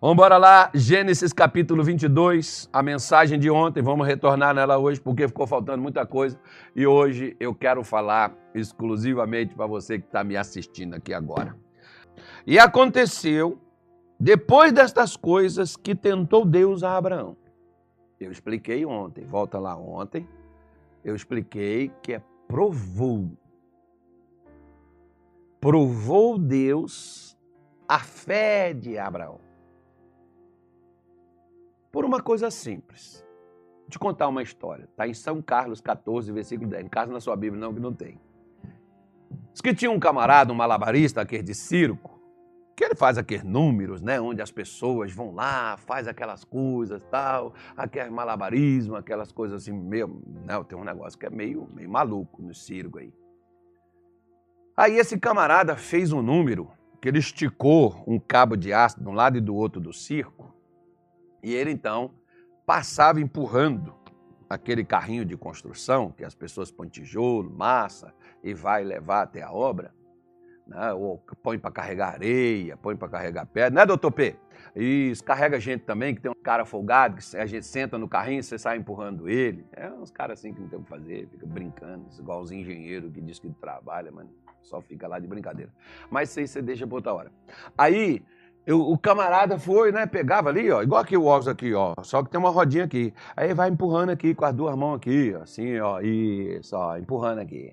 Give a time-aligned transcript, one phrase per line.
[0.00, 5.26] Vamos embora lá, Gênesis capítulo 22, a mensagem de ontem, vamos retornar nela hoje porque
[5.26, 6.38] ficou faltando muita coisa
[6.76, 11.56] e hoje eu quero falar exclusivamente para você que está me assistindo aqui agora.
[12.46, 13.60] E aconteceu,
[14.20, 17.36] depois destas coisas, que tentou Deus a Abraão.
[18.20, 20.28] Eu expliquei ontem, volta lá ontem,
[21.04, 23.32] eu expliquei que é provou.
[25.60, 27.36] Provou Deus
[27.88, 29.47] a fé de Abraão.
[31.98, 33.26] Por uma coisa simples.
[33.80, 34.84] Vou te contar uma história.
[34.84, 36.84] Está em São Carlos 14, versículo 10.
[36.84, 38.20] Em casa na sua Bíblia, não, que não tem.
[39.52, 42.22] Diz que tinha um camarada, um malabarista, aquele de circo,
[42.76, 44.20] que ele faz aqueles números, né?
[44.20, 50.22] Onde as pessoas vão lá, faz aquelas coisas tal, aquele malabarismo, aquelas coisas assim, meio.
[50.46, 53.12] Não, tem um negócio que é meio, meio maluco no circo aí.
[54.76, 56.70] Aí esse camarada fez um número
[57.02, 60.37] que ele esticou um cabo de aço de um lado e do outro do circo
[61.42, 62.14] e ele então
[62.66, 63.94] passava empurrando
[64.48, 69.52] aquele carrinho de construção que as pessoas põem tijolo, massa e vai levar até a
[69.52, 69.94] obra.
[70.66, 70.92] Né?
[70.92, 74.36] Ou põe para carregar areia, põe para carregar pedra, né, doutor P?
[74.76, 78.40] Isso, carrega gente também, que tem um cara folgado, que a gente senta no carrinho
[78.40, 79.64] e você sai empurrando ele.
[79.72, 83.10] É uns caras assim que não tem o que fazer, fica brincando, igual os engenheiros
[83.12, 84.28] que diz que trabalha, mas
[84.60, 85.72] só fica lá de brincadeira.
[86.10, 87.32] Mas isso aí você deixa para outra hora.
[87.76, 88.22] Aí
[88.68, 90.06] eu, o camarada foi, né?
[90.06, 91.94] Pegava ali, ó, igual aqui o óculos aqui, ó.
[92.02, 93.14] Só que tem uma rodinha aqui.
[93.34, 96.00] Aí vai empurrando aqui com as duas mãos aqui, assim, ó.
[96.00, 97.72] Isso, ó, empurrando aqui.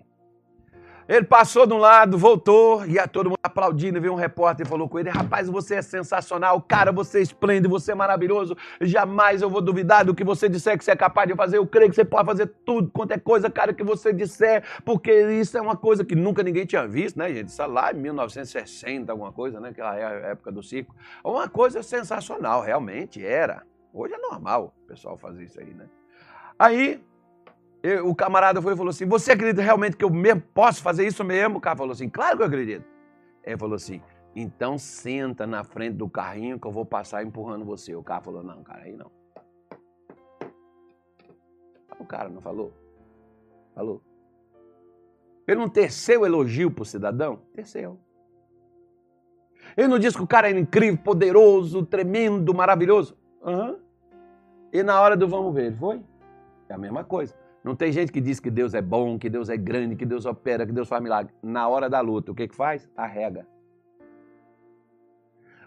[1.07, 4.69] Ele passou de um lado, voltou, e a todo mundo aplaudindo, veio um repórter e
[4.69, 9.43] falou com ele, rapaz, você é sensacional, cara, você é esplêndido, você é maravilhoso, jamais
[9.43, 11.91] eu vou duvidar do que você disser que você é capaz de fazer, eu creio
[11.91, 15.61] que você pode fazer tudo, quanto é coisa, cara, que você disser, porque isso é
[15.61, 17.49] uma coisa que nunca ninguém tinha visto, né, gente?
[17.49, 20.95] Isso é lá em 1960, alguma coisa, né, aquela é época do circo.
[21.23, 23.61] Uma coisa sensacional, realmente, era.
[23.93, 25.85] Hoje é normal o pessoal fazer isso aí, né?
[26.57, 27.03] Aí,
[27.85, 31.05] eu, o camarada foi e falou assim: Você acredita realmente que eu mesmo posso fazer
[31.05, 31.59] isso mesmo?
[31.59, 32.83] O cara falou assim: Claro que eu acredito.
[33.43, 34.01] Ele falou assim:
[34.35, 37.95] Então senta na frente do carrinho que eu vou passar empurrando você.
[37.95, 39.11] O cara falou: Não, cara, aí não.
[41.99, 42.73] O cara não falou?
[43.75, 44.01] Falou.
[45.47, 47.41] Ele não teceu elogio para o cidadão?
[47.53, 47.99] Teceu.
[49.77, 53.15] Ele não disse que o cara era incrível, poderoso, tremendo, maravilhoso?
[53.43, 53.77] Uhum.
[54.73, 56.01] E na hora do vamos ver, ele foi?
[56.67, 57.44] É a mesma coisa.
[57.65, 60.27] Não tem gente que diz que Deus é bom, que Deus é grande, que Deus
[60.27, 61.33] opera, que Deus faz milagre.
[61.41, 62.87] Na hora da luta, o que, que faz?
[62.95, 63.47] Arrega.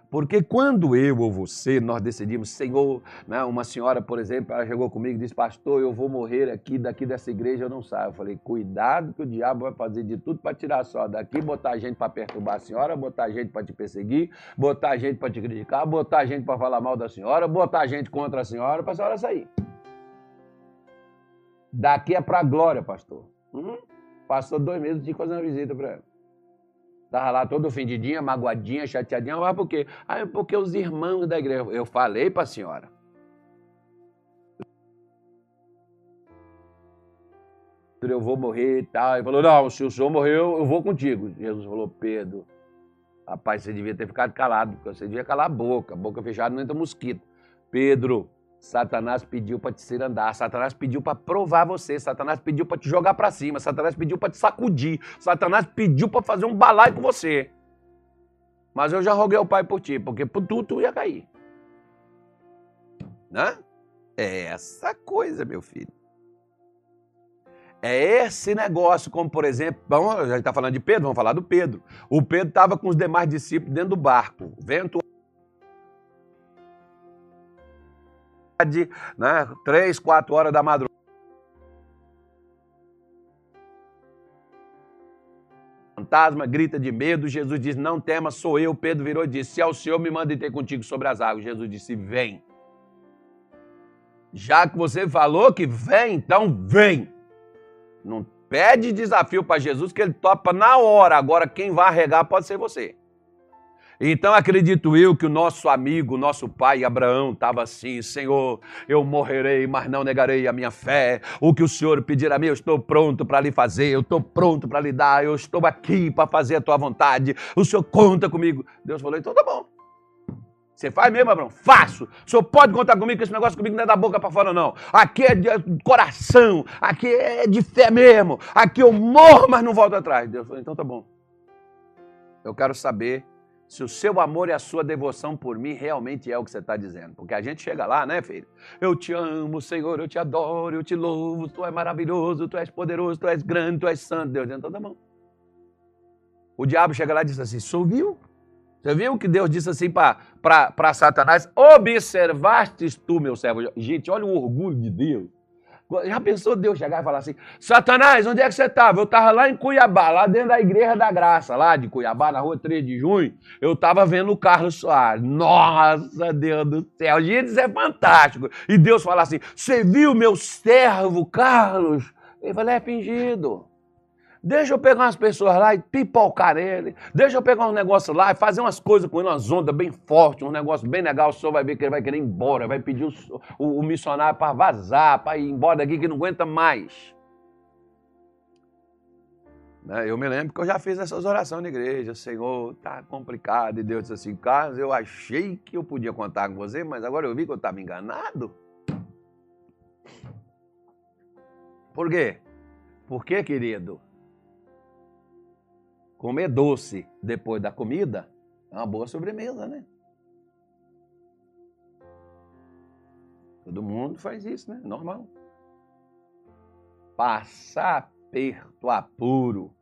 [0.09, 4.89] Porque quando eu ou você, nós decidimos, Senhor, né, uma senhora, por exemplo, ela chegou
[4.89, 8.11] comigo e disse, pastor, eu vou morrer aqui, daqui dessa igreja eu não saio.
[8.11, 11.77] Eu falei, cuidado que o diabo vai fazer de tudo para tirar só daqui, botar
[11.79, 15.85] gente para perturbar a senhora, botar gente para te perseguir, botar gente para te criticar,
[15.85, 19.19] botar gente para falar mal da senhora, botar gente contra a senhora, para a senhora
[19.19, 19.49] sair.
[21.73, 23.25] Daqui é para a glória, pastor.
[23.53, 23.77] Hum?
[24.27, 26.03] Passou dois meses, que fazer uma visita para ela.
[27.05, 29.37] Estava lá todo ofendidinha, magoadinha, chateadinha.
[29.37, 29.87] Mas por quê?
[30.07, 31.63] Ah, é porque os irmãos da igreja.
[31.71, 32.89] Eu falei para a senhora.
[38.03, 39.15] Eu vou morrer e tal.
[39.17, 41.33] Ele falou: Não, se o senhor morreu, eu vou contigo.
[41.39, 42.47] Jesus falou: Pedro,
[43.27, 45.97] rapaz, você devia ter ficado calado, porque você devia calar a boca.
[45.97, 47.27] Boca fechada não entra mosquito.
[47.71, 48.29] Pedro,
[48.61, 53.15] Satanás pediu para te cirandar, Satanás pediu para provar você, Satanás pediu para te jogar
[53.15, 57.51] para cima, Satanás pediu para te sacudir, Satanás pediu para fazer um balaio com você.
[58.75, 61.27] Mas eu já roguei ao Pai por ti, porque por tu tu ia cair.
[63.31, 63.57] Né?
[64.17, 65.93] É essa coisa, meu filho.
[67.81, 71.33] É esse negócio, como por exemplo, vamos, a gente está falando de Pedro, vamos falar
[71.33, 71.81] do Pedro.
[72.11, 74.53] O Pedro estava com os demais discípulos dentro do barco.
[74.59, 74.99] Vento
[79.17, 79.49] né?
[79.65, 80.89] Três, quatro horas da madrugada.
[85.95, 88.75] Fantasma grita de medo, Jesus diz: Não tema, sou eu.
[88.75, 91.45] Pedro virou e disse: Se é o Senhor, me manda ter contigo sobre as águas.
[91.45, 92.43] Jesus disse: Vem.
[94.33, 97.13] Já que você falou que vem, então vem.
[98.05, 101.17] Não pede desafio para Jesus que ele topa na hora.
[101.17, 102.97] Agora, quem vai arregar pode ser você.
[104.01, 109.67] Então acredito eu que o nosso amigo, nosso pai Abraão estava assim: Senhor, eu morrerei,
[109.67, 111.21] mas não negarei a minha fé.
[111.41, 114.21] O que o Senhor pedir a mim, eu estou pronto para lhe fazer, eu estou
[114.21, 117.35] pronto para lhe dar, eu estou aqui para fazer a tua vontade.
[117.57, 118.65] O Senhor conta comigo.
[118.85, 119.67] Deus falou: então tá bom.
[120.77, 121.51] Você faz mesmo, Abraão?
[121.51, 122.05] Faço.
[122.05, 124.53] O senhor pode contar comigo, que esse negócio comigo não é da boca para fora,
[124.53, 124.77] não.
[124.93, 125.49] Aqui é de
[125.83, 128.39] coração, aqui é de fé mesmo.
[128.55, 130.31] Aqui eu morro, mas não volto atrás.
[130.31, 131.05] Deus falou, então tá bom.
[132.45, 133.25] Eu quero saber
[133.69, 136.59] se o seu amor e a sua devoção por mim realmente é o que você
[136.59, 137.15] está dizendo.
[137.15, 138.47] Porque a gente chega lá, né, filho?
[138.81, 142.71] Eu te amo, Senhor, eu te adoro, eu te louvo, tu és maravilhoso, tu és
[142.71, 144.33] poderoso, tu és grande, tu és santo.
[144.33, 144.97] Deus dentro da mão.
[146.57, 147.87] O diabo chega lá e diz assim: Sou?
[147.87, 151.47] Você viu que Deus disse assim para Satanás?
[151.55, 153.61] Observastes tu, meu servo.
[153.77, 155.38] Gente, olha o orgulho de Deus.
[156.05, 159.01] Já pensou Deus chegar e falar assim: Satanás, onde é que você estava?
[159.01, 162.41] Eu estava lá em Cuiabá, lá dentro da Igreja da Graça, lá de Cuiabá, na
[162.41, 163.33] rua 3 de junho.
[163.59, 165.23] Eu estava vendo o Carlos Soares.
[165.23, 168.51] Nossa, Deus do céu, gente, isso é fantástico.
[168.69, 172.13] E Deus fala assim: Você viu meu servo, Carlos?
[172.43, 173.68] Ele fala: É fingido.
[174.49, 176.97] Deixa eu pegar umas pessoas lá e pipocar ele.
[177.15, 179.93] Deixa eu pegar um negócio lá e fazer umas coisas com ele, umas ondas bem
[179.93, 181.29] fortes, um negócio bem legal.
[181.29, 183.13] O senhor vai ver que ele vai querer ir embora, vai pedir o,
[183.59, 187.15] o, o missionário para vazar, para ir embora daqui que não aguenta mais.
[189.85, 192.15] Né, eu me lembro que eu já fiz essas orações na igreja.
[192.15, 193.81] Senhor, tá complicado.
[193.81, 197.27] E Deus disse assim: Carlos, eu achei que eu podia contar com você, mas agora
[197.27, 198.51] eu vi que eu estava enganado.
[201.93, 202.39] Por quê?
[203.07, 204.01] Por quê, querido?
[206.19, 208.29] Comer doce depois da comida
[208.71, 209.87] é uma boa sobremesa, né?
[213.65, 214.81] Todo mundo faz isso, né?
[214.85, 215.27] Normal.
[217.17, 219.75] Passar aperto, apuro,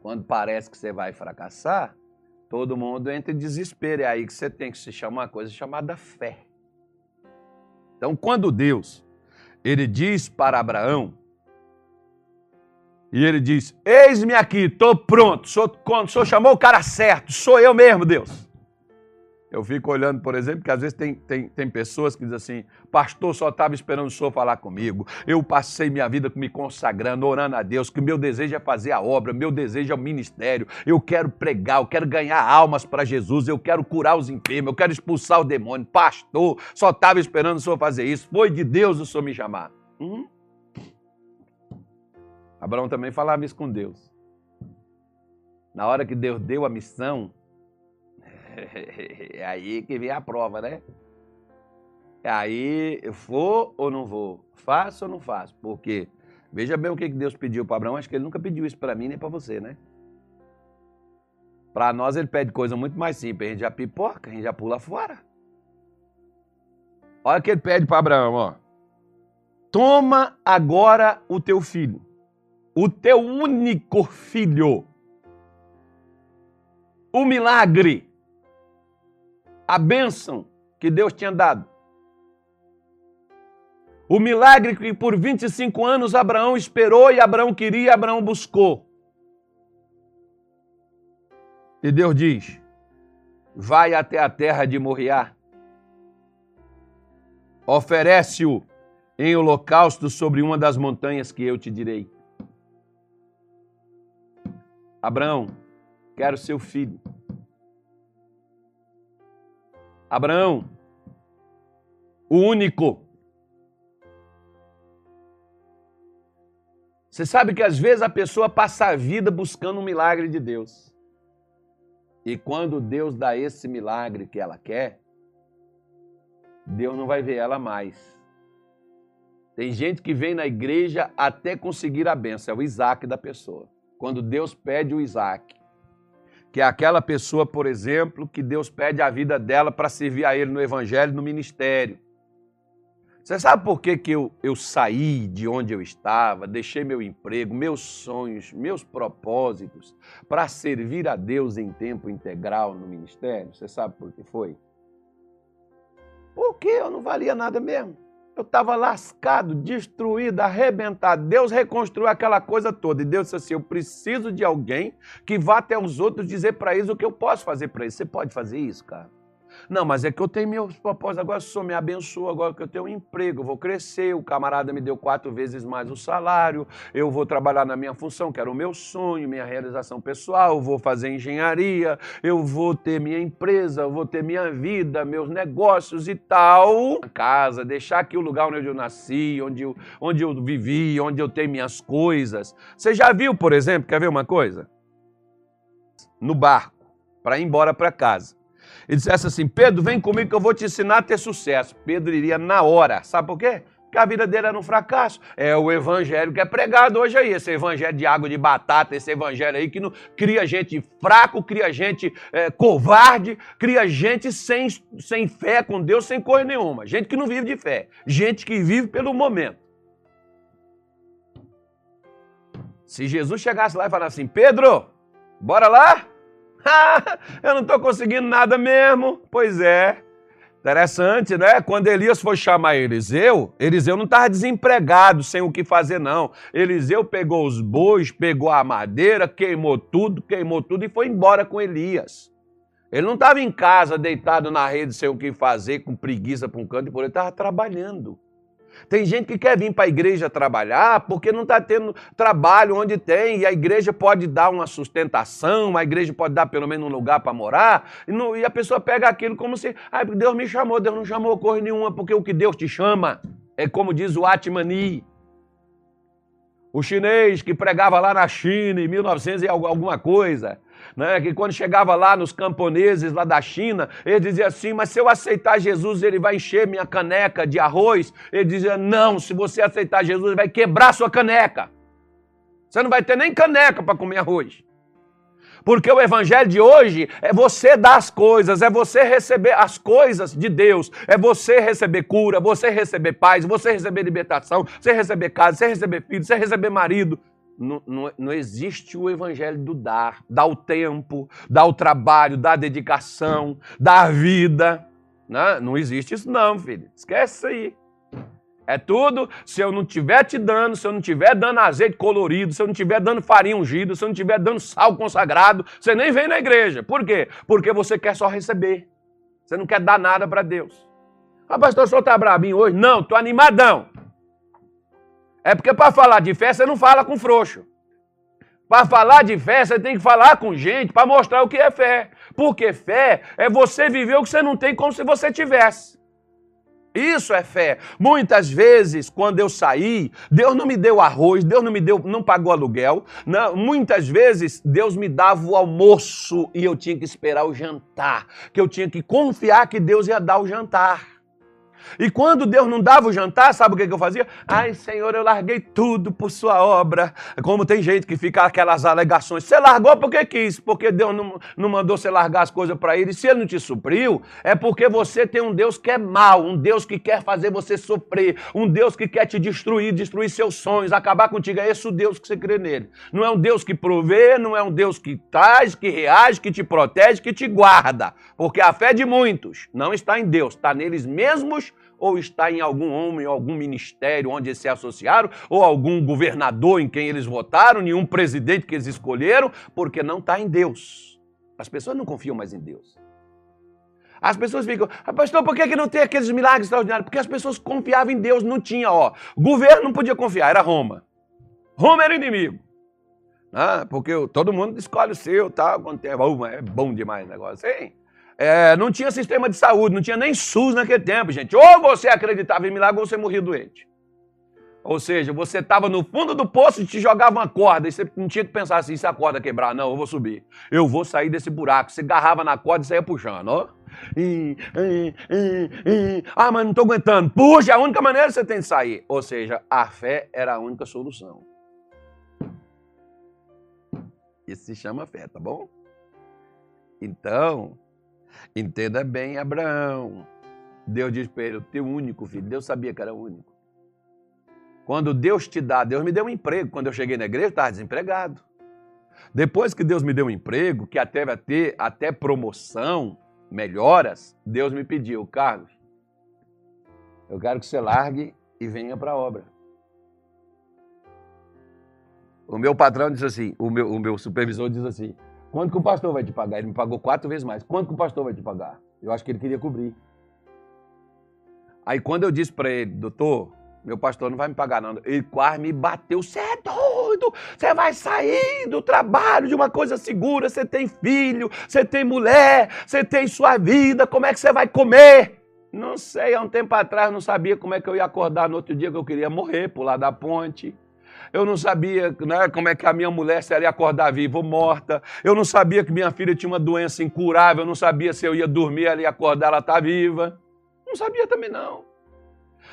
[0.00, 1.96] quando parece que você vai fracassar,
[2.48, 4.02] todo mundo entra em desespero.
[4.02, 6.46] É aí que você tem que se chamar uma coisa chamada fé.
[7.96, 9.04] Então, quando Deus
[9.64, 11.18] ele diz para Abraão
[13.16, 15.48] e ele diz: Eis-me aqui, estou pronto.
[15.48, 18.46] Sou, quando o senhor chamou o cara certo, sou eu mesmo, Deus.
[19.50, 22.64] Eu fico olhando, por exemplo, que às vezes tem, tem, tem pessoas que dizem assim:
[22.92, 25.06] Pastor, só estava esperando o senhor falar comigo.
[25.26, 29.00] Eu passei minha vida me consagrando, orando a Deus, que meu desejo é fazer a
[29.00, 30.68] obra, meu desejo é o ministério.
[30.84, 34.74] Eu quero pregar, eu quero ganhar almas para Jesus, eu quero curar os enfermos, eu
[34.74, 35.86] quero expulsar o demônio.
[35.86, 38.28] Pastor, só estava esperando o senhor fazer isso.
[38.30, 39.70] Foi de Deus o senhor me chamar.
[39.98, 40.35] Uhum.
[42.66, 44.12] Abraão também falava isso com Deus.
[45.72, 47.30] Na hora que Deus deu a missão,
[49.32, 50.82] é aí que vem a prova, né?
[52.24, 54.44] É aí, eu vou ou não vou?
[54.54, 55.54] Faço ou não faço?
[55.62, 56.08] Porque,
[56.52, 58.96] veja bem o que Deus pediu para Abraão, acho que ele nunca pediu isso para
[58.96, 59.76] mim nem para você, né?
[61.72, 64.52] Para nós ele pede coisa muito mais simples, a gente já pipoca, a gente já
[64.52, 65.18] pula fora.
[67.22, 68.54] Olha o que ele pede para Abraão, ó.
[69.70, 72.05] Toma agora o teu filho
[72.78, 74.86] o teu único filho.
[77.10, 78.06] O milagre,
[79.66, 80.46] a bênção
[80.78, 81.66] que Deus tinha dado.
[84.06, 88.86] O milagre que por 25 anos Abraão esperou e Abraão queria, Abraão buscou.
[91.82, 92.60] E Deus diz:
[93.54, 95.34] Vai até a terra de Moriá,
[97.66, 98.62] oferece-o
[99.18, 102.15] em holocausto sobre uma das montanhas que eu te direi.
[105.06, 105.46] Abraão,
[106.16, 107.00] quero seu filho.
[110.10, 110.68] Abraão,
[112.28, 113.00] o único.
[117.08, 120.92] Você sabe que às vezes a pessoa passa a vida buscando um milagre de Deus.
[122.24, 125.00] E quando Deus dá esse milagre que ela quer,
[126.66, 128.18] Deus não vai ver ela mais.
[129.54, 133.75] Tem gente que vem na igreja até conseguir a benção, é o Isaac da pessoa
[133.98, 135.54] quando Deus pede o Isaac,
[136.52, 140.36] que é aquela pessoa, por exemplo, que Deus pede a vida dela para servir a
[140.36, 141.98] Ele no Evangelho, no ministério.
[143.22, 147.52] Você sabe por que, que eu, eu saí de onde eu estava, deixei meu emprego,
[147.52, 149.96] meus sonhos, meus propósitos,
[150.28, 153.52] para servir a Deus em tempo integral no ministério?
[153.52, 154.56] Você sabe por que foi?
[156.36, 157.96] Porque eu não valia nada mesmo.
[158.36, 161.26] Eu estava lascado, destruído, arrebentado.
[161.26, 163.00] Deus reconstruiu aquela coisa toda.
[163.00, 166.74] E Deus disse assim: Eu preciso de alguém que vá até os outros dizer para
[166.74, 167.94] eles o que eu posso fazer para eles.
[167.94, 169.15] Você pode fazer isso, cara?
[169.68, 172.68] Não, mas é que eu tenho meus propósitos, agora senhor me abençoa, agora que eu
[172.68, 176.66] tenho um emprego, eu vou crescer, o camarada me deu quatro vezes mais o salário,
[176.94, 180.78] eu vou trabalhar na minha função, que era o meu sonho, minha realização pessoal, vou
[180.78, 186.14] fazer engenharia, eu vou ter minha empresa, eu vou ter minha vida, meus negócios e
[186.14, 187.00] tal.
[187.12, 191.28] Casa, deixar aqui o lugar onde eu nasci, onde eu, onde eu vivi, onde eu
[191.28, 192.54] tenho minhas coisas.
[192.76, 194.68] Você já viu, por exemplo, quer ver uma coisa?
[196.20, 196.86] No barco,
[197.22, 198.36] para ir embora para casa
[198.88, 201.74] e dissesse assim: Pedro, vem comigo que eu vou te ensinar a ter sucesso.
[201.84, 203.02] Pedro iria na hora.
[203.02, 203.62] Sabe por quê?
[203.62, 205.18] Porque que a vida dele era um fracasso.
[205.36, 209.10] É o evangelho que é pregado hoje aí, esse evangelho de água de batata, esse
[209.10, 215.26] evangelho aí que não, cria gente fraco, cria gente é, covarde, cria gente sem, sem
[215.26, 216.86] fé com Deus, sem coisa nenhuma.
[216.86, 219.58] Gente que não vive de fé, gente que vive pelo momento.
[222.84, 224.86] Se Jesus chegasse lá e falasse assim, Pedro,
[225.40, 226.06] bora lá?
[227.42, 229.22] eu não estou conseguindo nada mesmo.
[229.30, 229.98] Pois é.
[230.60, 231.60] Interessante, né?
[231.60, 236.32] Quando Elias foi chamar Eliseu, Eliseu não estava desempregado, sem o que fazer, não.
[236.52, 241.60] Eliseu pegou os bois, pegou a madeira, queimou tudo, queimou tudo e foi embora com
[241.60, 242.32] Elias.
[242.90, 246.60] Ele não estava em casa, deitado na rede, sem o que fazer, com preguiça para
[246.60, 248.18] um canto e por ele estava trabalhando.
[248.88, 252.96] Tem gente que quer vir para a igreja trabalhar porque não está tendo trabalho onde
[252.98, 256.90] tem, e a igreja pode dar uma sustentação, a igreja pode dar pelo menos um
[256.90, 260.46] lugar para morar, e, não, e, a pessoa pega aquilo como se, ah, Deus me
[260.46, 263.20] chamou, Deus não chamou coisa nenhuma, porque o que Deus te chama
[263.56, 265.04] é como diz o Atmani.
[266.72, 270.58] O chinês que pregava lá na China em 1900 e alguma coisa,
[270.96, 275.00] né, que quando chegava lá nos camponeses lá da China, ele dizia assim: Mas se
[275.00, 278.12] eu aceitar Jesus, ele vai encher minha caneca de arroz.
[278.32, 281.70] Ele dizia: Não, se você aceitar Jesus, ele vai quebrar sua caneca.
[282.68, 284.62] Você não vai ter nem caneca para comer arroz.
[285.66, 290.32] Porque o evangelho de hoje é você dar as coisas, é você receber as coisas
[290.32, 295.58] de Deus, é você receber cura, você receber paz, você receber libertação, você receber casa,
[295.58, 297.18] você receber filho, você receber marido,
[297.58, 300.22] não, existe o evangelho do dar.
[300.28, 304.86] Dá o tempo, dá o trabalho, dá a dedicação, dá a vida.
[305.28, 305.58] Né?
[305.60, 306.88] não existe isso não, filho.
[306.94, 307.74] Esquece aí.
[308.66, 312.52] É tudo, se eu não estiver te dando, se eu não estiver dando azeite colorido,
[312.52, 315.94] se eu não estiver dando farinha ungida, se eu não estiver dando sal consagrado, você
[315.94, 316.82] nem vem na igreja.
[316.82, 317.28] Por quê?
[317.46, 318.88] Porque você quer só receber.
[319.44, 320.84] Você não quer dar nada para Deus.
[321.48, 322.76] Ah, pastor, o senhor está brabinho hoje?
[322.76, 323.86] Não, estou animadão.
[325.46, 327.64] É porque para falar de fé você não fala com frouxo.
[328.68, 331.70] Para falar de fé você tem que falar com gente para mostrar o que é
[331.70, 332.10] fé.
[332.34, 335.96] Porque fé é você viver o que você não tem como se você tivesse.
[336.92, 337.78] Isso é fé.
[337.96, 342.24] Muitas vezes, quando eu saí, Deus não me deu arroz, Deus não me deu, não
[342.24, 343.04] pagou aluguel.
[343.24, 348.26] Não, muitas vezes Deus me dava o almoço e eu tinha que esperar o jantar,
[348.52, 351.15] que eu tinha que confiar que Deus ia dar o jantar.
[351.98, 354.26] E quando Deus não dava o jantar, sabe o que, eu fazia?
[354.46, 357.14] Ai, Senhor, eu larguei tudo por sua obra.
[357.42, 359.44] Como tem gente que fica aquelas alegações.
[359.44, 363.12] Você largou porque quis, porque Deus não, não mandou você largar as coisas para ele.
[363.12, 366.56] Se ele não te supriu, é porque você tem um Deus que é mau, um
[366.56, 370.92] Deus que quer fazer você sofrer, um Deus que quer te destruir, destruir seus sonhos,
[370.92, 371.60] acabar contigo.
[371.60, 372.90] É esse o Deus que você crê nele.
[373.12, 376.50] Não é um Deus que provê, não é um Deus que traz, que reage, que
[376.50, 378.14] te protege, que te guarda.
[378.36, 382.60] Porque a fé de muitos não está em Deus, está neles mesmos ou está em
[382.60, 387.80] algum homem, algum ministério onde eles se associaram, ou algum governador em quem eles votaram,
[387.80, 391.20] nenhum presidente que eles escolheram, porque não está em Deus.
[391.58, 392.96] As pessoas não confiam mais em Deus.
[394.20, 397.04] As pessoas ficam, ah, pastor, por que, que não tem aqueles milagres extraordinários?
[397.04, 399.12] Porque as pessoas confiavam em Deus, não tinha, ó.
[399.36, 401.04] Governo não podia confiar, era Roma.
[401.76, 402.58] Roma era inimigo.
[403.52, 405.78] Ah, porque todo mundo escolhe o seu, tá?
[406.02, 407.68] É bom demais o negócio.
[407.68, 407.94] Hein?
[408.38, 411.56] É, não tinha sistema de saúde, não tinha nem SUS naquele tempo, gente.
[411.56, 413.88] Ou você acreditava em milagre ou você morria doente.
[414.86, 418.08] Ou seja, você estava no fundo do poço e te jogava uma corda, e você
[418.14, 420.44] não tinha que pensar assim, se a corda quebrar, não, eu vou subir.
[420.70, 421.90] Eu vou sair desse buraco.
[421.90, 423.68] Você agarrava na corda e saía puxando, ó.
[426.36, 427.30] Ah, mas não estou aguentando.
[427.30, 429.04] Puxa, é a única maneira que você tem de sair.
[429.08, 431.42] Ou seja, a fé era a única solução.
[434.46, 435.68] Isso se chama fé, tá bom?
[437.02, 437.76] Então,
[438.54, 440.26] Entenda bem, Abraão.
[440.86, 442.46] Deus diz para ele: o teu único filho.
[442.46, 443.52] Deus sabia que era único.
[444.84, 446.70] Quando Deus te dá, Deus me deu um emprego.
[446.70, 448.40] Quando eu cheguei na igreja, eu estava desempregado.
[449.34, 453.18] Depois que Deus me deu um emprego, que até vai ter até promoção,
[453.50, 455.76] melhoras, Deus me pediu, Carlos,
[457.28, 459.44] eu quero que você largue e venha para a obra.
[462.46, 465.16] O meu patrão disse assim, o meu, o meu supervisor diz assim,
[465.56, 466.58] Quanto que o pastor vai te pagar?
[466.58, 467.62] Ele me pagou quatro vezes mais.
[467.62, 468.78] Quanto que o pastor vai te pagar?
[469.02, 469.94] Eu acho que ele queria cobrir.
[471.86, 474.98] Aí quando eu disse para ele, doutor, meu pastor não vai me pagar não.
[475.02, 476.22] Ele quase me bateu.
[476.22, 477.32] Você é doido?
[477.56, 480.50] Você vai sair do trabalho de uma coisa segura.
[480.50, 484.06] Você tem filho, você tem mulher, você tem sua vida.
[484.06, 485.42] Como é que você vai comer?
[485.72, 488.56] Não sei, há um tempo atrás não sabia como é que eu ia acordar no
[488.56, 490.76] outro dia que eu queria morrer, pular da ponte.
[491.36, 494.38] Eu não sabia né, como é que a minha mulher se ela ia acordar viva
[494.38, 495.02] ou morta.
[495.22, 497.62] Eu não sabia que minha filha tinha uma doença incurável.
[497.62, 500.40] Eu não sabia se eu ia dormir, ela ia acordar, ela está viva.
[500.86, 501.84] Não sabia também não.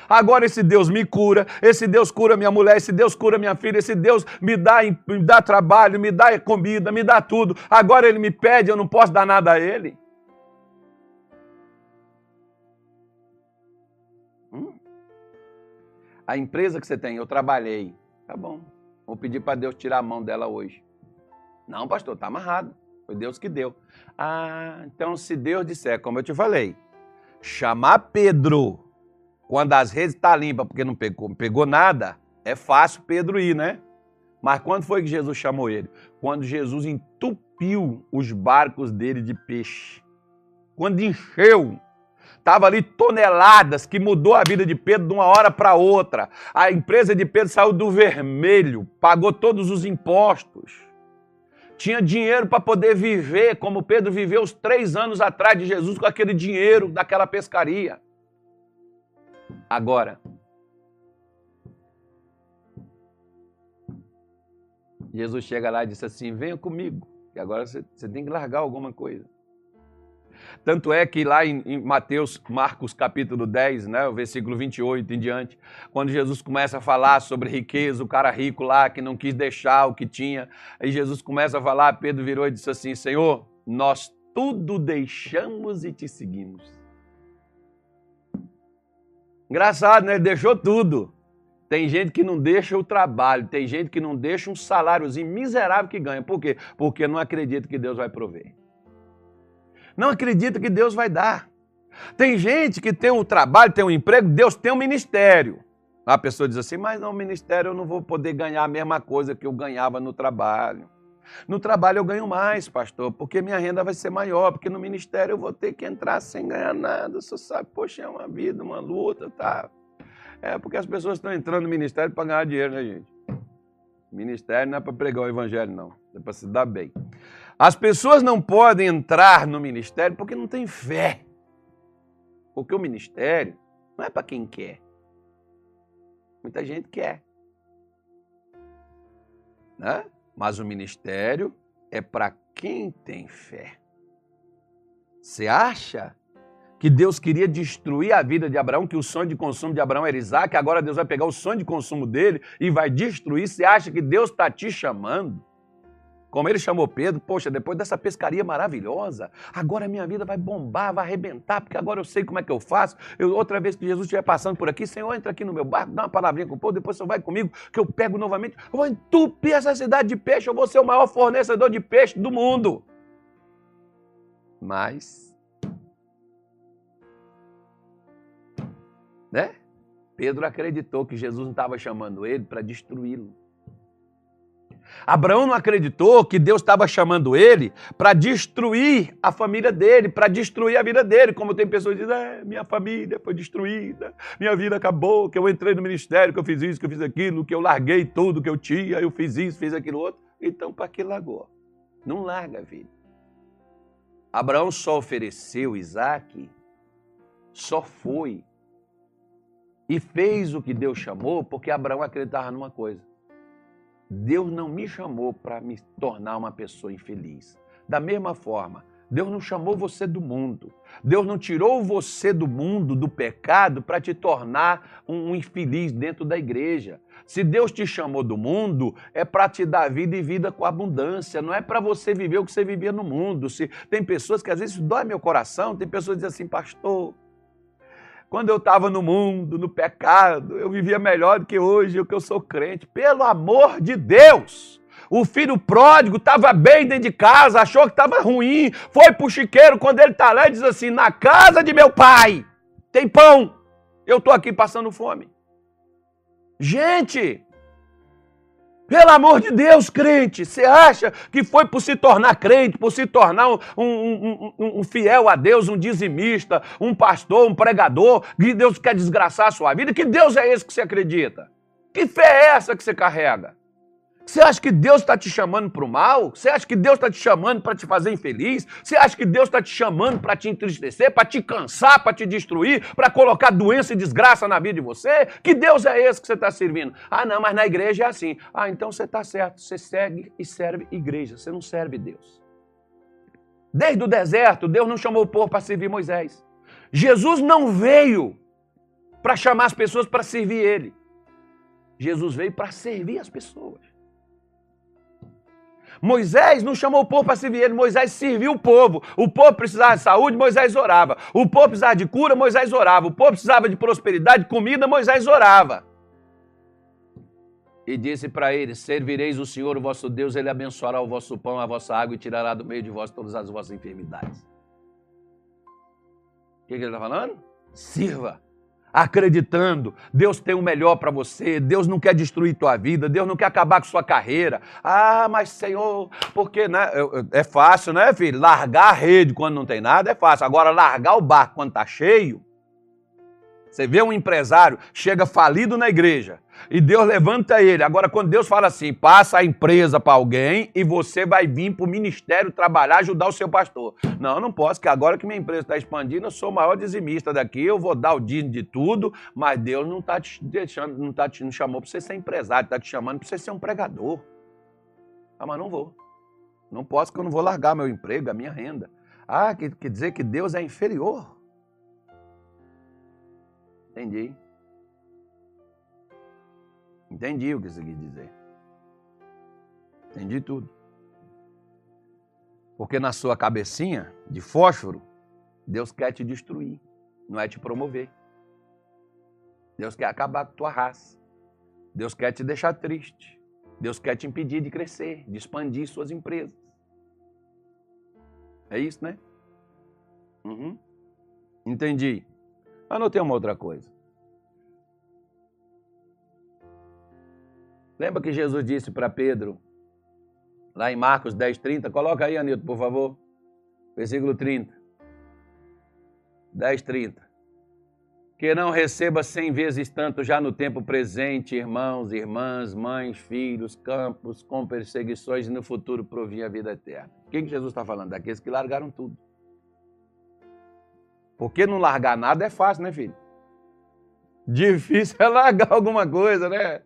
[0.08, 3.78] Agora esse Deus me cura, esse Deus cura minha mulher, esse Deus cura minha filha,
[3.78, 7.54] esse Deus me dá, me dá trabalho, me dá comida, me dá tudo.
[7.68, 9.94] Agora ele me pede, eu não posso dar nada a ele.
[14.50, 14.72] Hum?
[16.26, 17.94] A empresa que você tem, eu trabalhei.
[18.26, 18.60] Tá bom.
[19.06, 20.82] Vou pedir para Deus tirar a mão dela hoje.
[21.68, 22.74] Não, pastor, tá amarrado.
[23.06, 23.74] Foi Deus que deu.
[24.16, 26.74] Ah, então se Deus disser, como eu te falei,
[27.42, 28.78] chamar Pedro
[29.46, 33.54] quando as redes estão tá limpas porque não pegou, pegou nada, é fácil Pedro ir,
[33.54, 33.78] né?
[34.42, 35.88] Mas quando foi que Jesus chamou ele?
[36.20, 40.02] Quando Jesus entupiu os barcos dele de peixe.
[40.76, 41.80] Quando encheu.
[42.44, 46.28] Tava ali toneladas que mudou a vida de Pedro de uma hora para outra.
[46.52, 50.84] A empresa de Pedro saiu do vermelho, pagou todos os impostos
[51.76, 56.06] tinha dinheiro para poder viver, como Pedro viveu os três anos atrás de Jesus com
[56.06, 58.00] aquele dinheiro daquela pescaria.
[59.68, 60.20] Agora,
[65.12, 68.60] Jesus chega lá e disse assim: Venha comigo, que agora você, você tem que largar
[68.60, 69.24] alguma coisa.
[70.64, 75.18] Tanto é que lá em, em, Mateus, Marcos capítulo 10, né, o versículo 28 em
[75.18, 75.58] diante,
[75.92, 79.86] quando Jesus começa a falar sobre riqueza, o cara rico lá que não quis deixar
[79.86, 80.48] o que tinha,
[80.78, 85.92] aí Jesus começa a falar, Pedro virou e disse assim: Senhor, nós tudo deixamos e
[85.92, 86.62] te seguimos.
[89.48, 90.14] Engraçado, né?
[90.14, 91.14] Ele deixou tudo.
[91.68, 95.88] Tem gente que não deixa o trabalho, tem gente que não deixa um saláriozinho miserável
[95.88, 96.22] que ganha.
[96.22, 96.56] Por quê?
[96.76, 98.54] Porque não acredita que Deus vai prover
[99.96, 101.48] não acredita que Deus vai dar.
[102.16, 105.60] Tem gente que tem um trabalho, tem um emprego, Deus tem um ministério.
[106.04, 109.34] A pessoa diz assim, mas no ministério eu não vou poder ganhar a mesma coisa
[109.34, 110.88] que eu ganhava no trabalho.
[111.48, 115.32] No trabalho eu ganho mais, pastor, porque minha renda vai ser maior, porque no ministério
[115.32, 117.20] eu vou ter que entrar sem ganhar nada.
[117.20, 119.70] Você sabe, poxa, é uma vida, uma luta, tá?
[120.42, 123.06] É porque as pessoas estão entrando no ministério para ganhar dinheiro, né, gente?
[124.12, 125.92] Ministério não é para pregar o evangelho, não.
[126.14, 126.92] É para se dar bem.
[127.58, 131.24] As pessoas não podem entrar no ministério porque não têm fé.
[132.54, 133.56] Porque o ministério
[133.96, 134.80] não é para quem quer.
[136.42, 137.22] Muita gente quer.
[139.78, 140.04] Né?
[140.36, 141.54] Mas o ministério
[141.90, 143.78] é para quem tem fé.
[145.22, 146.14] Você acha
[146.78, 150.06] que Deus queria destruir a vida de Abraão, que o sonho de consumo de Abraão
[150.06, 153.48] era Isaac, agora Deus vai pegar o sonho de consumo dele e vai destruir?
[153.48, 155.42] Você acha que Deus está te chamando?
[156.34, 160.92] Como ele chamou Pedro, poxa, depois dessa pescaria maravilhosa, agora a minha vida vai bombar,
[160.92, 162.96] vai arrebentar, porque agora eu sei como é que eu faço.
[163.16, 165.92] Eu, outra vez que Jesus estiver passando por aqui, Senhor, entra aqui no meu barco,
[165.92, 168.56] dá uma palavrinha com o povo, depois você vai comigo, que eu pego novamente.
[168.56, 172.18] Eu vou entupir essa cidade de peixe, eu vou ser o maior fornecedor de peixe
[172.18, 172.82] do mundo.
[174.60, 175.32] Mas.
[179.30, 179.54] Né?
[180.16, 183.43] Pedro acreditou que Jesus não estava chamando ele para destruí-lo.
[185.06, 190.76] Abraão não acreditou que Deus estava chamando ele para destruir a família dele, para destruir
[190.76, 191.32] a vida dele.
[191.32, 195.48] Como tem pessoas que dizem, é, minha família foi destruída, minha vida acabou, que eu
[195.48, 198.42] entrei no ministério, que eu fiz isso, que eu fiz aquilo, que eu larguei tudo
[198.42, 200.20] que eu tinha, eu fiz isso, fiz aquilo outro.
[200.40, 201.48] Então, para que largou?
[202.04, 202.88] Não larga a vida.
[204.32, 206.50] Abraão só ofereceu Isaac,
[207.52, 208.42] só foi
[209.88, 213.00] e fez o que Deus chamou porque Abraão acreditava numa coisa
[214.14, 217.58] Deus não me chamou para me tornar uma pessoa infeliz.
[217.88, 220.72] Da mesma forma, Deus não chamou você do mundo.
[221.02, 226.38] Deus não tirou você do mundo, do pecado, para te tornar um infeliz dentro da
[226.38, 227.00] igreja.
[227.26, 231.40] Se Deus te chamou do mundo, é para te dar vida e vida com abundância,
[231.40, 233.48] não é para você viver o que você vivia no mundo.
[233.48, 237.14] Se tem pessoas que às vezes dói meu coração, tem pessoas que dizem assim, pastor,
[238.34, 242.18] quando eu estava no mundo, no pecado, eu vivia melhor do que hoje, que eu
[242.18, 242.84] sou crente.
[242.84, 244.80] Pelo amor de Deus!
[245.08, 249.30] O filho pródigo estava bem dentro de casa, achou que estava ruim, foi para o
[249.30, 249.78] chiqueiro.
[249.78, 252.44] Quando ele está lá, ele diz assim: Na casa de meu pai
[252.90, 253.54] tem pão,
[254.04, 255.28] eu estou aqui passando fome.
[256.58, 257.40] Gente,
[258.94, 263.06] pelo amor de Deus, crente, você acha que foi por se tornar crente, por se
[263.06, 268.54] tornar um, um, um, um, fiel a Deus, um dizimista, um pastor, um pregador, que
[268.54, 269.92] Deus quer desgraçar a sua vida?
[269.92, 271.50] Que Deus é esse que você acredita?
[271.92, 273.56] Que fé é essa que você carrega?
[274.26, 276.30] Você acha que Deus está te chamando para o mal?
[276.30, 278.66] Você acha que Deus está te chamando para te fazer infeliz?
[278.82, 282.24] Você acha que Deus está te chamando para te entristecer, para te cansar, para te
[282.24, 285.26] destruir, para colocar doença e desgraça na vida de você?
[285.42, 286.94] Que Deus é esse que você está servindo?
[287.10, 288.38] Ah, não, mas na igreja é assim.
[288.52, 289.60] Ah, então você está certo.
[289.60, 291.36] Você segue e serve igreja.
[291.36, 292.42] Você não serve Deus.
[293.72, 296.42] Desde o deserto, Deus não chamou o povo para servir Moisés.
[296.90, 298.38] Jesus não veio
[299.22, 300.94] para chamar as pessoas para servir Ele.
[301.98, 303.93] Jesus veio para servir as pessoas.
[306.04, 309.02] Moisés não chamou o povo para servir ele, Moisés serviu o povo.
[309.16, 311.16] O povo precisava de saúde, Moisés orava.
[311.32, 313.06] O povo precisava de cura, Moisés orava.
[313.06, 315.82] O povo precisava de prosperidade, comida, Moisés orava.
[317.86, 321.58] E disse para eles: Servireis o Senhor, o vosso Deus, ele abençoará o vosso pão,
[321.58, 324.46] a vossa água e tirará do meio de vós todas as vossas enfermidades.
[326.64, 327.38] O que, que ele está falando?
[327.72, 328.43] Sirva
[328.94, 329.92] acreditando.
[330.12, 331.58] Deus tem o melhor para você.
[331.58, 333.08] Deus não quer destruir tua vida.
[333.08, 334.62] Deus não quer acabar com sua carreira.
[334.82, 336.88] Ah, mas Senhor, porque né?
[337.32, 338.38] é fácil, né, filho?
[338.38, 340.46] Largar a rede quando não tem nada é fácil.
[340.46, 342.40] Agora, largar o barco quando está cheio.
[343.74, 346.38] Você vê um empresário, chega falido na igreja,
[346.70, 347.82] e Deus levanta ele.
[347.82, 351.84] Agora, quando Deus fala assim, passa a empresa para alguém e você vai vir para
[351.84, 353.96] o ministério trabalhar, ajudar o seu pastor.
[354.20, 357.32] Não, não posso, que agora que minha empresa está expandindo, eu sou o maior dizimista
[357.32, 361.12] daqui, eu vou dar o dízimo de tudo, mas Deus não está te deixando, não,
[361.12, 363.58] tá te, não chamou para você ser empresário, está te chamando para você ser um
[363.58, 364.20] pregador.
[365.36, 365.92] Ah, mas não vou.
[366.70, 368.88] Não posso, porque eu não vou largar meu emprego, a minha renda.
[369.26, 371.33] Ah, quer dizer que Deus é inferior.
[373.94, 374.34] Entendi.
[377.08, 378.28] Entendi o que você quis dizer.
[380.10, 380.68] Entendi tudo.
[382.76, 385.00] Porque na sua cabecinha de fósforo,
[385.64, 386.80] Deus quer te destruir,
[387.28, 388.10] não é te promover.
[389.78, 391.16] Deus quer acabar com tua raça.
[391.94, 393.40] Deus quer te deixar triste.
[393.80, 396.52] Deus quer te impedir de crescer, de expandir suas empresas.
[398.68, 399.16] É isso, né?
[400.44, 400.76] Uhum.
[401.64, 402.26] Entendi.
[402.94, 403.90] Anotei uma outra coisa.
[407.98, 409.58] Lembra que Jesus disse para Pedro,
[410.72, 411.90] lá em Marcos 10, 30?
[411.90, 413.18] Coloca aí, Anilton, por favor.
[413.96, 414.72] Versículo 30.
[416.52, 417.28] 10, 30.
[418.38, 424.40] Que não receba cem vezes tanto já no tempo presente, irmãos, irmãs, mães, filhos, campos,
[424.44, 427.10] com perseguições e no futuro provir a vida eterna.
[427.26, 428.10] O que Jesus está falando?
[428.10, 429.18] Daqueles que largaram tudo.
[431.36, 433.14] Porque não largar nada é fácil, né, filho?
[434.46, 436.82] Difícil é largar alguma coisa, né?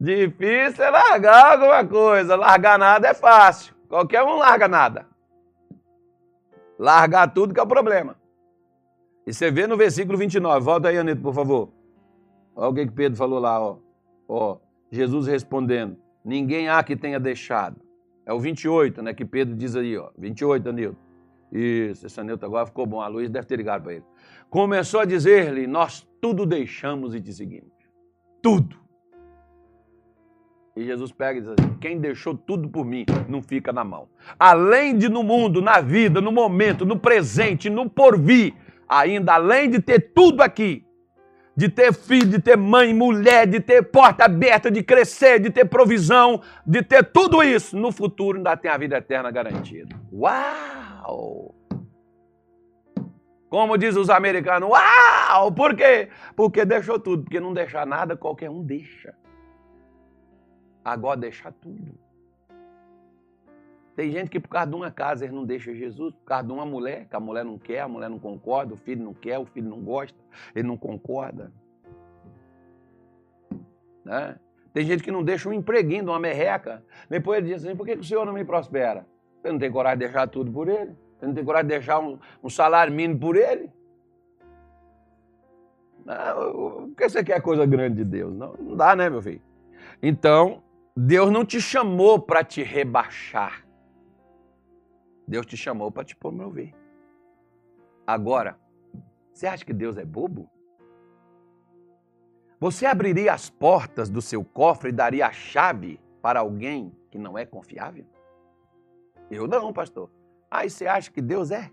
[0.00, 2.36] Difícil é largar alguma coisa.
[2.36, 3.74] Largar nada é fácil.
[3.88, 5.06] Qualquer um larga nada.
[6.78, 8.16] Largar tudo que é o problema.
[9.26, 10.64] E você vê no versículo 29.
[10.64, 11.70] Volta aí, Anito, por favor.
[12.54, 13.76] Olha o que Pedro falou lá, ó.
[14.28, 14.58] ó.
[14.90, 17.80] Jesus respondendo: Ninguém há que tenha deixado.
[18.26, 19.14] É o 28, né?
[19.14, 20.10] Que Pedro diz aí, ó.
[20.18, 21.11] 28, Anilton.
[21.52, 23.00] Isso, esse Anilton agora ficou bom.
[23.00, 24.04] A Luiz deve ter ligado para ele.
[24.48, 27.70] Começou a dizer-lhe: Nós tudo deixamos e te seguimos.
[28.42, 28.82] Tudo.
[30.74, 34.08] E Jesus pega e diz assim: quem deixou tudo por mim não fica na mão.
[34.38, 38.54] Além de no mundo, na vida, no momento, no presente, no porvir,
[38.88, 40.86] ainda além de ter tudo aqui,
[41.54, 45.66] de ter filho, de ter mãe, mulher, de ter porta aberta, de crescer, de ter
[45.66, 49.94] provisão, de ter tudo isso, no futuro ainda tem a vida eterna garantida.
[50.10, 50.91] Uau!
[53.48, 55.52] Como diz os americanos, uau!
[55.52, 56.08] Por quê?
[56.34, 59.14] Porque deixou tudo, porque não deixar nada, qualquer um deixa.
[60.84, 61.92] Agora deixar tudo.
[63.94, 66.52] Tem gente que por causa de uma casa eles não deixam Jesus, por causa de
[66.52, 69.38] uma mulher, que a mulher não quer, a mulher não concorda, o filho não quer,
[69.38, 70.18] o filho não gosta,
[70.54, 71.52] ele não concorda.
[74.02, 74.38] Né?
[74.72, 76.82] Tem gente que não deixa um empreguinho, uma merreca.
[77.08, 79.06] Depois ele diz assim, por que o senhor não me prospera?
[79.42, 80.96] Você não tem coragem de deixar tudo por ele?
[81.18, 83.68] Você não tem coragem de deixar um, um salário mínimo por ele?
[86.04, 88.34] Não, por que você quer coisa grande de Deus?
[88.34, 89.42] Não, não dá, né, meu filho?
[90.00, 90.62] Então,
[90.96, 93.66] Deus não te chamou para te rebaixar.
[95.26, 96.72] Deus te chamou para te promover.
[98.06, 98.58] Agora,
[99.32, 100.48] você acha que Deus é bobo?
[102.60, 107.36] Você abriria as portas do seu cofre e daria a chave para alguém que não
[107.36, 108.06] é confiável?
[109.34, 110.10] Eu não, pastor.
[110.50, 111.70] Aí você acha que Deus é?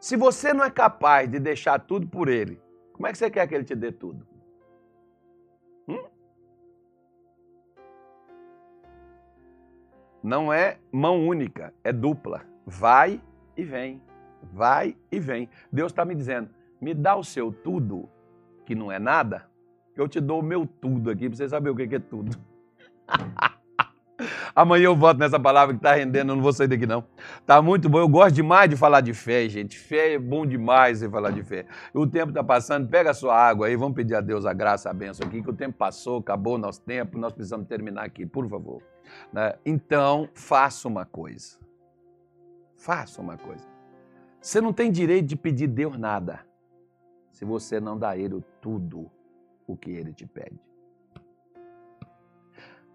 [0.00, 2.60] Se você não é capaz de deixar tudo por Ele,
[2.92, 4.26] como é que você quer que Ele te dê tudo?
[5.86, 6.04] Hum?
[10.22, 12.44] não é mão única, é dupla.
[12.66, 13.20] Vai
[13.56, 14.02] e vem.
[14.52, 15.48] Vai e vem.
[15.72, 18.08] Deus está me dizendo: me dá o seu tudo,
[18.64, 19.48] que não é nada,
[19.96, 22.36] eu te dou o meu tudo aqui, para você saber o que é tudo.
[24.58, 27.04] Amanhã eu volto nessa palavra que está rendendo, eu não vou sair daqui não.
[27.46, 29.78] Tá muito bom, eu gosto demais de falar de fé, gente.
[29.78, 31.64] Fé é bom demais você falar de fé.
[31.94, 34.90] O tempo está passando, pega a sua água aí, vamos pedir a Deus a graça,
[34.90, 38.26] a benção aqui, que o tempo passou, acabou o nosso tempo, nós precisamos terminar aqui,
[38.26, 38.82] por favor.
[39.32, 39.54] Né?
[39.64, 41.56] Então, faça uma coisa.
[42.74, 43.64] Faça uma coisa.
[44.40, 46.44] Você não tem direito de pedir Deus nada.
[47.30, 49.08] se você não dá a ele tudo
[49.68, 50.58] o que ele te pede.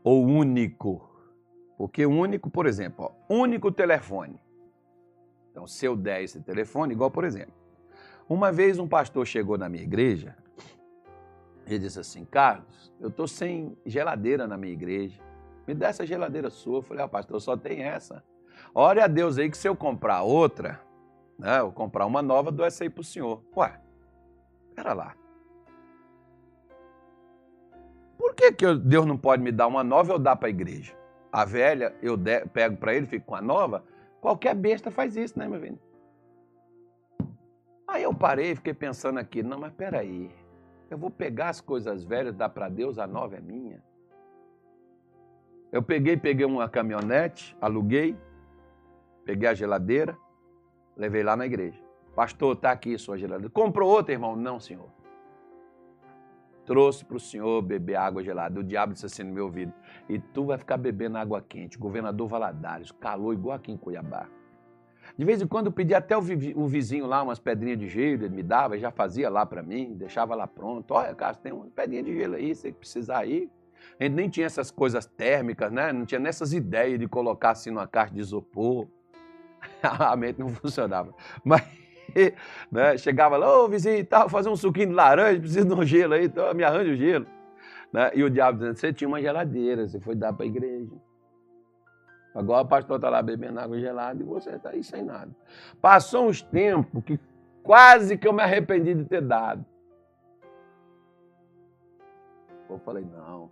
[0.04, 1.13] Ou único.
[1.78, 4.40] Porque único, por exemplo, ó, único telefone.
[5.52, 7.54] Então, se eu der esse telefone, igual por exemplo,
[8.28, 10.36] uma vez um pastor chegou na minha igreja
[11.68, 15.22] e disse assim: Carlos, eu estou sem geladeira na minha igreja.
[15.68, 16.78] Me dá essa geladeira sua.
[16.78, 18.24] Eu falei: Ah, pastor, só tem essa.
[18.74, 20.82] Ore a Deus aí que se eu comprar outra,
[21.38, 23.44] né, eu comprar uma nova, dou essa aí para o senhor.
[23.56, 23.80] Ué,
[24.76, 25.16] pera lá.
[28.18, 30.50] Por que, que Deus não pode me dar uma nova e eu dar para a
[30.50, 30.94] igreja?
[31.34, 32.16] A velha eu
[32.54, 33.84] pego para ele, fico com a nova.
[34.22, 35.80] Qualquer besta faz isso, né, meu filho?
[37.88, 40.30] Aí eu parei e fiquei pensando aqui, não, mas peraí,
[40.92, 43.84] eu vou pegar as coisas velhas, dar para Deus, a nova é minha.
[45.72, 48.16] Eu peguei, peguei uma caminhonete, aluguei,
[49.26, 50.16] peguei a geladeira,
[50.96, 51.82] levei lá na igreja.
[52.16, 53.50] Pastor, está aqui sua geladeira.
[53.50, 54.36] Comprou outra, irmão?
[54.36, 54.88] Não, senhor.
[56.66, 58.60] Trouxe para o senhor beber água gelada.
[58.60, 59.74] O diabo disse assim no meu ouvido:
[60.08, 61.78] e tu vai ficar bebendo água quente.
[61.78, 64.28] Governador Valadares, calor igual aqui em Cuiabá.
[65.18, 68.30] De vez em quando eu pedia até o vizinho lá umas pedrinhas de gelo, ele
[68.30, 70.92] me dava, já fazia lá para mim, deixava lá pronto.
[70.94, 73.50] Olha, Carlos, tem uma pedrinha de gelo aí, se precisar aí.
[74.00, 75.94] A gente nem tinha essas coisas térmicas, né?
[75.94, 78.88] Não tinha nessas ideias de colocar assim numa caixa de isopor.
[79.84, 81.14] A mente não funcionava.
[81.44, 81.62] Mas
[82.72, 86.14] né, chegava lá, ô vizinho tal, fazer um suquinho de laranja, preciso de um gelo
[86.14, 87.26] aí, então me arranja o gelo.
[87.92, 88.12] Né?
[88.16, 90.92] E o diabo dizendo, você tinha uma geladeira, você foi dar para a igreja.
[92.34, 95.32] Agora o pastor está lá bebendo água gelada e você está aí sem nada.
[95.80, 97.20] Passou uns tempos que
[97.62, 99.64] quase que eu me arrependi de ter dado.
[102.68, 103.52] Eu falei, não,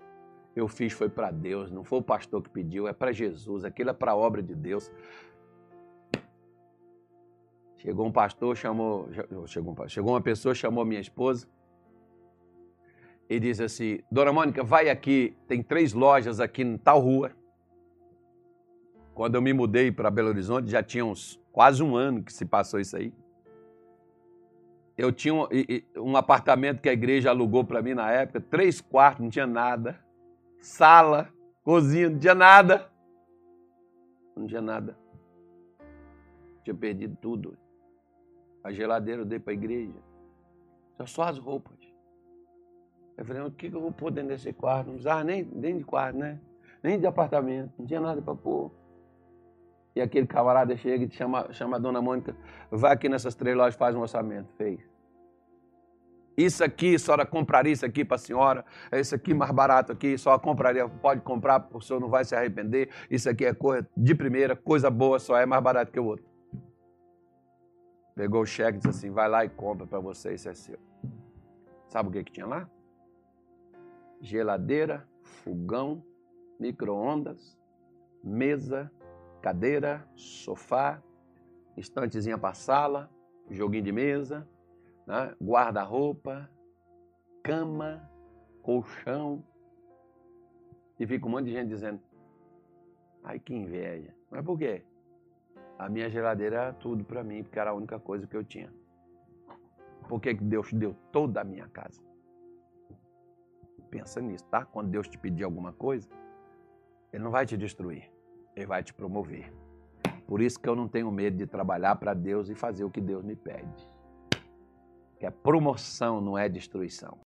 [0.56, 3.92] eu fiz foi para Deus, não foi o pastor que pediu, é para Jesus, aquilo
[3.92, 4.92] é para a obra de Deus.
[7.82, 9.10] Chegou um pastor, chamou,
[9.48, 11.48] chegou, chegou uma pessoa, chamou minha esposa
[13.28, 17.32] e disse assim, Dona Mônica, vai aqui, tem três lojas aqui em tal rua,
[19.16, 22.46] quando eu me mudei para Belo Horizonte, já tinha uns quase um ano que se
[22.46, 23.12] passou isso aí.
[24.96, 25.48] Eu tinha um,
[25.98, 30.00] um apartamento que a igreja alugou para mim na época, três quartos, não tinha nada.
[30.60, 31.30] Sala,
[31.64, 32.92] cozinha, não tinha nada.
[34.36, 34.96] Não tinha nada.
[36.64, 37.58] Tinha perdido tudo.
[38.64, 40.00] A geladeira eu dei para a igreja.
[41.06, 41.80] Só as roupas.
[43.18, 44.88] Eu falei, o que eu vou pôr dentro desse quarto?
[44.88, 46.40] Não precisava nem, nem de quarto, né?
[46.82, 47.72] Nem de apartamento.
[47.78, 48.72] Não tinha nada para pôr.
[49.96, 52.36] E aquele camarada chega e te chama, chama a dona Mônica,
[52.70, 54.48] vai aqui nessas três lojas faz um orçamento.
[54.58, 54.80] Fez.
[56.38, 60.18] Isso aqui, a senhora compraria isso aqui para a senhora, isso aqui mais barato aqui,
[60.18, 62.90] só compraria, pode comprar, o senhor não vai se arrepender.
[63.10, 66.31] Isso aqui é coisa de primeira, coisa boa, só é mais barato que o outro.
[68.16, 70.80] Pegou o cheque e disse assim: vai lá e compra para você, isso é seu.
[71.88, 72.70] Sabe o que, que tinha lá?
[74.22, 76.04] Geladeira, fogão,
[76.60, 77.58] micro-ondas,
[78.24, 78.92] mesa,
[79.42, 81.02] cadeira, sofá,
[81.76, 83.10] estantezinha para sala,
[83.50, 84.48] joguinho de mesa,
[85.08, 85.36] né?
[85.42, 86.50] guarda-roupa,
[87.44, 88.10] cama,
[88.62, 89.44] colchão.
[91.00, 92.00] E fica um monte de gente dizendo,
[93.24, 94.16] ai que inveja.
[94.30, 94.84] Mas por quê?
[95.82, 98.72] A minha geladeira era tudo para mim, porque era a única coisa que eu tinha.
[100.08, 102.00] Por que Deus deu toda a minha casa?
[103.90, 104.64] Pensa nisso, tá?
[104.64, 106.08] Quando Deus te pedir alguma coisa,
[107.12, 108.12] Ele não vai te destruir.
[108.56, 109.52] Ele vai te promover.
[110.28, 113.02] Por isso que eu não tenho medo de trabalhar para Deus e fazer o que
[113.02, 113.90] Deus me pede.
[115.18, 117.18] Que a promoção não é destruição.